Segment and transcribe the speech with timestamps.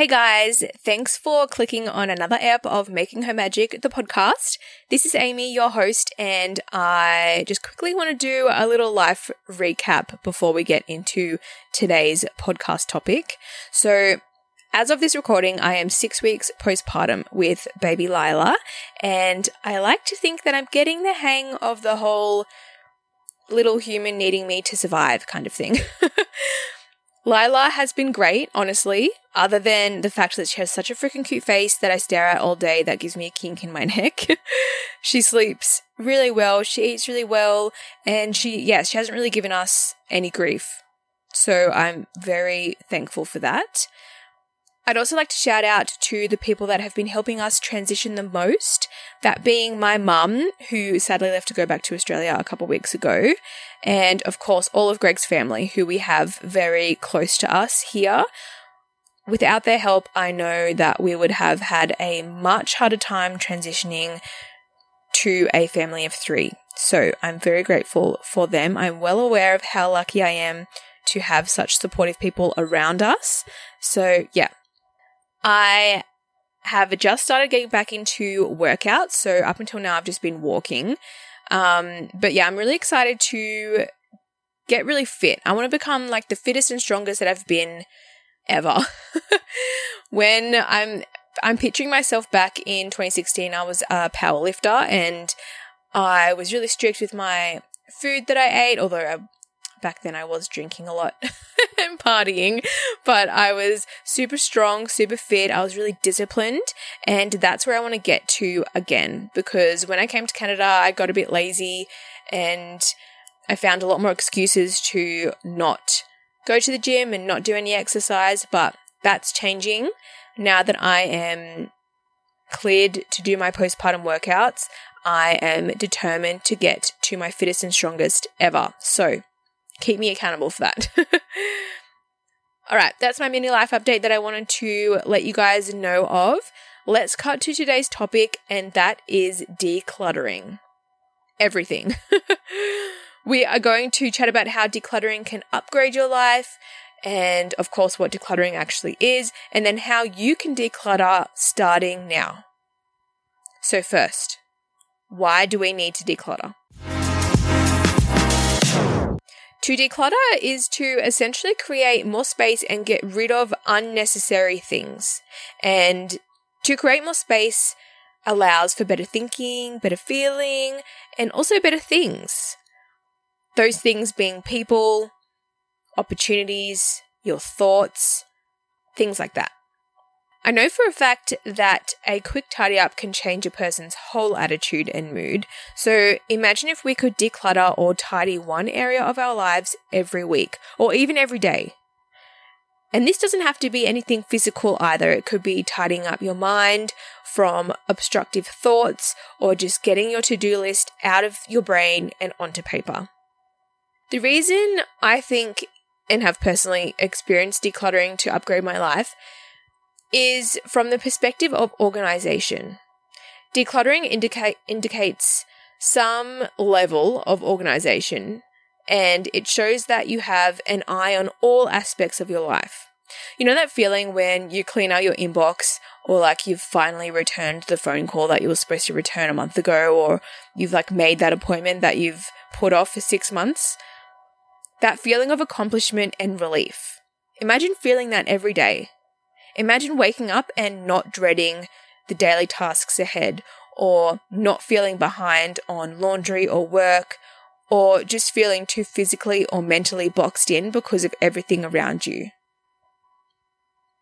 [0.00, 4.56] Hey guys, thanks for clicking on another ep of Making Her Magic, the podcast.
[4.88, 9.30] This is Amy, your host, and I just quickly want to do a little life
[9.46, 11.36] recap before we get into
[11.74, 13.36] today's podcast topic.
[13.70, 14.22] So,
[14.72, 18.56] as of this recording, I am six weeks postpartum with baby Lila,
[19.02, 22.46] and I like to think that I'm getting the hang of the whole
[23.50, 25.76] little human needing me to survive kind of thing.
[27.24, 31.24] Lila has been great, honestly, other than the fact that she has such a freaking
[31.24, 33.84] cute face that I stare at all day that gives me a kink in my
[33.96, 34.26] neck.
[35.02, 37.72] she sleeps really well, she eats really well,
[38.06, 40.82] and she, yes, she hasn't really given us any grief.
[41.32, 43.86] So I'm very thankful for that.
[44.90, 48.16] I'd also like to shout out to the people that have been helping us transition
[48.16, 48.88] the most.
[49.22, 52.92] That being my mum, who sadly left to go back to Australia a couple weeks
[52.92, 53.34] ago,
[53.84, 58.24] and of course, all of Greg's family, who we have very close to us here.
[59.28, 64.20] Without their help, I know that we would have had a much harder time transitioning
[65.12, 66.50] to a family of three.
[66.74, 68.76] So I'm very grateful for them.
[68.76, 70.66] I'm well aware of how lucky I am
[71.06, 73.44] to have such supportive people around us.
[73.80, 74.48] So, yeah,
[75.42, 76.04] I
[76.64, 79.12] have just started getting back into workouts.
[79.12, 80.96] So up until now, I've just been walking.
[81.50, 83.86] Um, but yeah, I'm really excited to
[84.68, 85.40] get really fit.
[85.44, 87.84] I want to become like the fittest and strongest that I've been
[88.48, 88.78] ever.
[90.10, 91.02] when I'm
[91.42, 95.34] I'm picturing myself back in 2016, I was a power lifter and
[95.94, 97.62] I was really strict with my
[98.00, 99.18] food that I ate, although I
[99.80, 101.14] back then I was drinking a lot
[101.78, 102.64] and partying,
[103.04, 105.50] but I was super strong, super fit.
[105.50, 106.62] I was really disciplined,
[107.06, 110.64] and that's where I want to get to again because when I came to Canada,
[110.64, 111.86] I got a bit lazy
[112.30, 112.80] and
[113.48, 116.04] I found a lot more excuses to not
[116.46, 119.90] go to the gym and not do any exercise, but that's changing
[120.36, 121.70] now that I am
[122.50, 124.64] cleared to do my postpartum workouts.
[125.04, 128.74] I am determined to get to my fittest and strongest ever.
[128.78, 129.22] So,
[129.80, 130.90] keep me accountable for that.
[132.70, 136.06] All right, that's my mini life update that I wanted to let you guys know
[136.06, 136.38] of.
[136.86, 140.60] Let's cut to today's topic, and that is decluttering
[141.40, 141.96] everything.
[143.26, 146.58] we are going to chat about how decluttering can upgrade your life,
[147.02, 152.44] and of course, what decluttering actually is, and then how you can declutter starting now.
[153.62, 154.38] So, first,
[155.08, 156.54] why do we need to declutter?
[159.62, 165.20] To declutter is to essentially create more space and get rid of unnecessary things.
[165.62, 166.18] And
[166.64, 167.74] to create more space
[168.26, 170.80] allows for better thinking, better feeling,
[171.18, 172.56] and also better things.
[173.56, 175.10] Those things being people,
[175.96, 178.24] opportunities, your thoughts,
[178.96, 179.50] things like that.
[180.42, 184.36] I know for a fact that a quick tidy up can change a person's whole
[184.36, 185.46] attitude and mood.
[185.76, 190.56] So imagine if we could declutter or tidy one area of our lives every week
[190.78, 191.74] or even every day.
[192.92, 195.10] And this doesn't have to be anything physical either.
[195.12, 200.36] It could be tidying up your mind from obstructive thoughts or just getting your to
[200.36, 203.10] do list out of your brain and onto paper.
[204.10, 205.66] The reason I think
[206.08, 209.14] and have personally experienced decluttering to upgrade my life
[210.12, 212.78] is from the perspective of organization.
[213.54, 215.44] Decluttering indica- indicates
[215.78, 218.42] some level of organization
[218.88, 222.86] and it shows that you have an eye on all aspects of your life.
[223.38, 227.64] You know that feeling when you clean out your inbox or like you've finally returned
[227.64, 230.20] the phone call that you were supposed to return a month ago or
[230.56, 233.76] you've like made that appointment that you've put off for 6 months?
[234.80, 237.00] That feeling of accomplishment and relief.
[237.40, 238.90] Imagine feeling that every day.
[239.56, 241.66] Imagine waking up and not dreading
[242.08, 243.42] the daily tasks ahead,
[243.76, 247.18] or not feeling behind on laundry or work,
[247.70, 252.30] or just feeling too physically or mentally boxed in because of everything around you.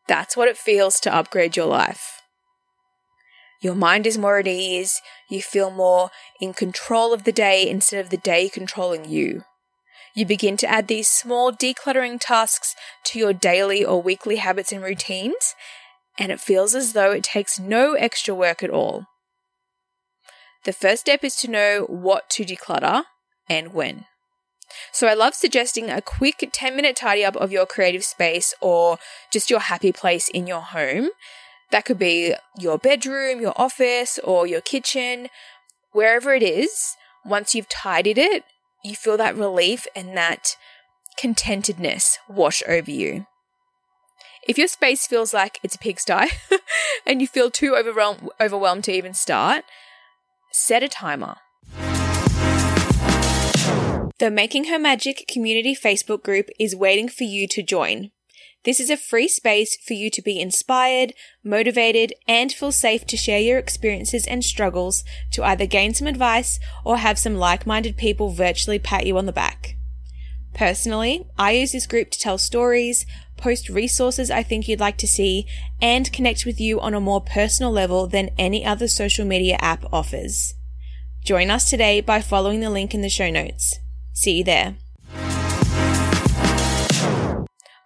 [0.08, 2.22] That's what it feels to upgrade your life.
[3.60, 6.10] Your mind is more at ease, you feel more
[6.40, 9.44] in control of the day instead of the day controlling you.
[10.18, 12.74] You begin to add these small decluttering tasks
[13.04, 15.54] to your daily or weekly habits and routines,
[16.18, 19.06] and it feels as though it takes no extra work at all.
[20.64, 23.04] The first step is to know what to declutter
[23.48, 24.06] and when.
[24.90, 28.98] So I love suggesting a quick 10 minute tidy up of your creative space or
[29.32, 31.10] just your happy place in your home.
[31.70, 35.28] That could be your bedroom, your office, or your kitchen,
[35.92, 36.96] wherever it is.
[37.24, 38.42] Once you've tidied it,
[38.84, 40.56] you feel that relief and that
[41.20, 43.26] contentedness wash over you.
[44.46, 46.28] If your space feels like it's a pigsty
[47.06, 49.64] and you feel too overwhelmed, overwhelmed to even start,
[50.52, 51.36] set a timer.
[54.18, 58.10] The Making Her Magic community Facebook group is waiting for you to join.
[58.64, 61.14] This is a free space for you to be inspired,
[61.44, 66.58] motivated, and feel safe to share your experiences and struggles to either gain some advice
[66.84, 69.76] or have some like minded people virtually pat you on the back.
[70.54, 73.06] Personally, I use this group to tell stories,
[73.36, 75.46] post resources I think you'd like to see,
[75.80, 79.84] and connect with you on a more personal level than any other social media app
[79.92, 80.54] offers.
[81.22, 83.78] Join us today by following the link in the show notes.
[84.12, 84.76] See you there.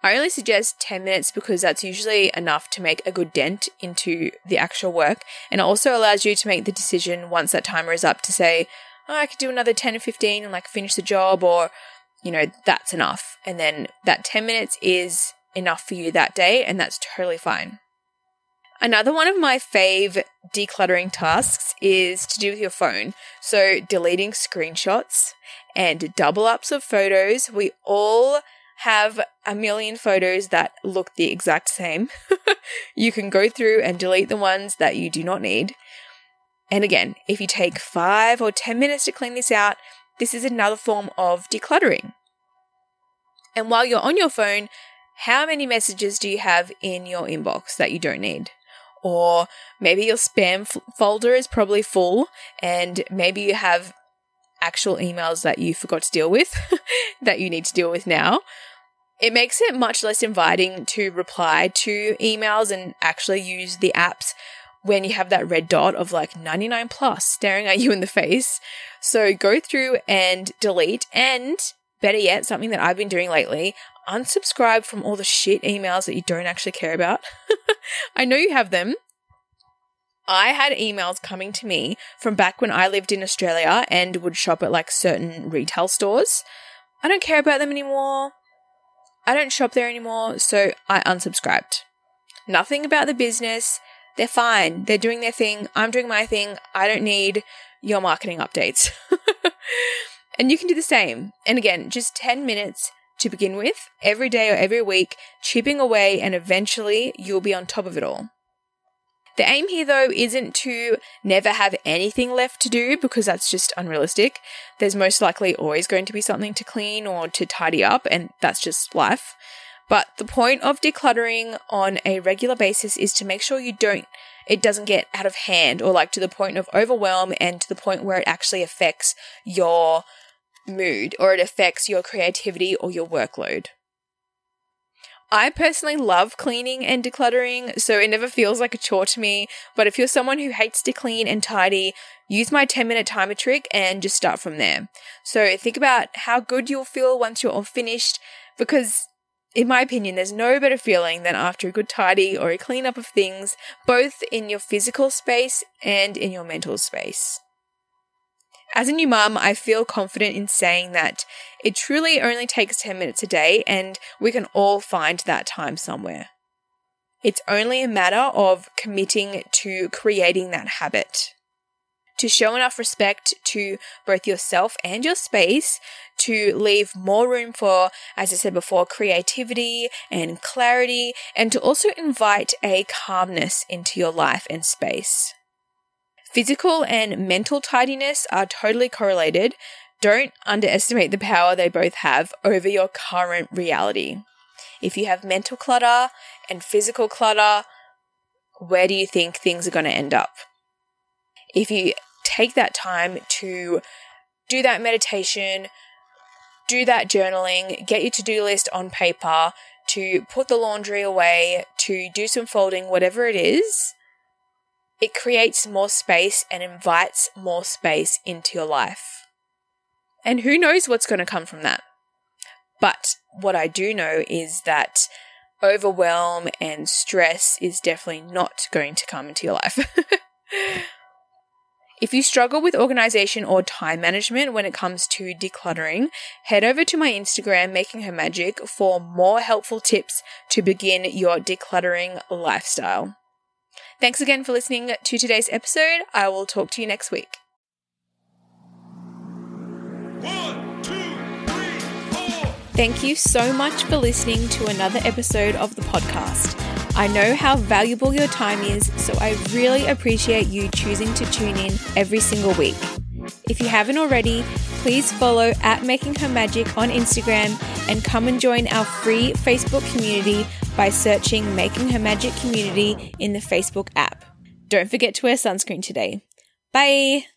[0.03, 4.31] I only suggest 10 minutes because that's usually enough to make a good dent into
[4.45, 5.23] the actual work.
[5.49, 8.33] And it also allows you to make the decision once that timer is up to
[8.33, 8.67] say,
[9.07, 11.71] oh, I could do another 10 or 15 and like finish the job, or,
[12.21, 13.37] you know, that's enough.
[13.45, 17.79] And then that 10 minutes is enough for you that day, and that's totally fine.
[18.81, 20.21] Another one of my fave
[20.53, 23.13] decluttering tasks is to do with your phone.
[23.39, 25.31] So, deleting screenshots
[25.73, 27.49] and double ups of photos.
[27.49, 28.41] We all
[28.83, 32.09] have a million photos that look the exact same.
[32.95, 35.73] you can go through and delete the ones that you do not need.
[36.69, 39.77] And again, if you take five or 10 minutes to clean this out,
[40.19, 42.13] this is another form of decluttering.
[43.55, 44.67] And while you're on your phone,
[45.17, 48.49] how many messages do you have in your inbox that you don't need?
[49.01, 49.47] Or
[49.79, 52.27] maybe your spam f- folder is probably full,
[52.61, 53.93] and maybe you have
[54.61, 56.55] actual emails that you forgot to deal with
[57.21, 58.39] that you need to deal with now.
[59.23, 64.33] It makes it much less inviting to reply to emails and actually use the apps
[64.81, 68.05] when you have that red dot of like 99 plus staring at you in the
[68.05, 68.59] face.
[68.99, 71.57] So go through and delete and
[72.01, 73.75] better yet, something that I've been doing lately,
[74.09, 77.21] unsubscribe from all the shit emails that you don't actually care about.
[78.17, 78.93] I know you have them.
[80.27, 84.35] I had emails coming to me from back when I lived in Australia and would
[84.35, 86.43] shop at like certain retail stores.
[87.01, 88.33] I don't care about them anymore.
[89.25, 91.81] I don't shop there anymore, so I unsubscribed.
[92.47, 93.79] Nothing about the business.
[94.17, 94.83] They're fine.
[94.83, 95.67] They're doing their thing.
[95.75, 96.57] I'm doing my thing.
[96.75, 97.43] I don't need
[97.81, 98.89] your marketing updates.
[100.39, 101.31] and you can do the same.
[101.47, 106.19] And again, just 10 minutes to begin with, every day or every week, chipping away,
[106.19, 108.29] and eventually you'll be on top of it all.
[109.35, 113.73] The aim here, though, isn't to never have anything left to do because that's just
[113.75, 114.39] unrealistic.
[114.79, 118.29] There's most likely always going to be something to clean or to tidy up, and
[118.41, 119.35] that's just life.
[119.89, 124.07] But the point of decluttering on a regular basis is to make sure you don't
[124.47, 127.69] it doesn't get out of hand or like to the point of overwhelm and to
[127.69, 129.15] the point where it actually affects
[129.45, 130.03] your
[130.67, 133.67] mood or it affects your creativity or your workload.
[135.31, 139.47] I personally love cleaning and decluttering, so it never feels like a chore to me.
[139.75, 141.93] But if you're someone who hates to clean and tidy,
[142.29, 144.89] use my 10 minute timer trick and just start from there.
[145.23, 148.19] So think about how good you'll feel once you're all finished,
[148.57, 149.07] because
[149.55, 152.85] in my opinion, there's no better feeling than after a good tidy or a clean
[152.85, 153.55] up of things,
[153.85, 157.39] both in your physical space and in your mental space.
[158.75, 161.25] As a new mum, I feel confident in saying that
[161.63, 165.77] it truly only takes 10 minutes a day and we can all find that time
[165.77, 166.29] somewhere.
[167.23, 171.29] It's only a matter of committing to creating that habit.
[172.17, 175.79] To show enough respect to both yourself and your space,
[176.19, 181.89] to leave more room for, as I said before, creativity and clarity, and to also
[181.97, 185.33] invite a calmness into your life and space.
[186.33, 189.53] Physical and mental tidiness are totally correlated.
[190.01, 194.17] Don't underestimate the power they both have over your current reality.
[194.81, 196.09] If you have mental clutter
[196.49, 197.65] and physical clutter,
[198.59, 200.31] where do you think things are going to end up?
[201.53, 203.81] If you take that time to
[204.49, 205.67] do that meditation,
[206.67, 209.53] do that journaling, get your to do list on paper,
[209.89, 213.93] to put the laundry away, to do some folding, whatever it is,
[215.03, 219.27] it creates more space and invites more space into your life.
[220.23, 221.83] And who knows what's going to come from that?
[222.79, 225.09] But what I do know is that
[225.61, 229.77] overwhelm and stress is definitely not going to come into your life.
[232.01, 236.09] If you struggle with organization or time management when it comes to decluttering,
[236.45, 241.37] head over to my Instagram, Making Her Magic, for more helpful tips to begin your
[241.37, 243.15] decluttering lifestyle.
[244.03, 246.01] Thanks again for listening to today's episode.
[246.13, 247.37] I will talk to you next week.
[250.19, 250.91] One, two,
[251.53, 252.53] three, four.
[252.73, 256.59] Thank you so much for listening to another episode of the podcast.
[256.97, 261.55] I know how valuable your time is, so I really appreciate you choosing to tune
[261.55, 262.75] in every single week.
[263.49, 264.43] If you haven't already,
[264.83, 267.57] please follow at Making Her Magic on Instagram
[267.89, 273.31] and come and join our free Facebook community by searching Making Her Magic Community in
[273.31, 274.25] the Facebook app.
[274.67, 276.25] Don't forget to wear sunscreen today.
[276.73, 277.32] Bye!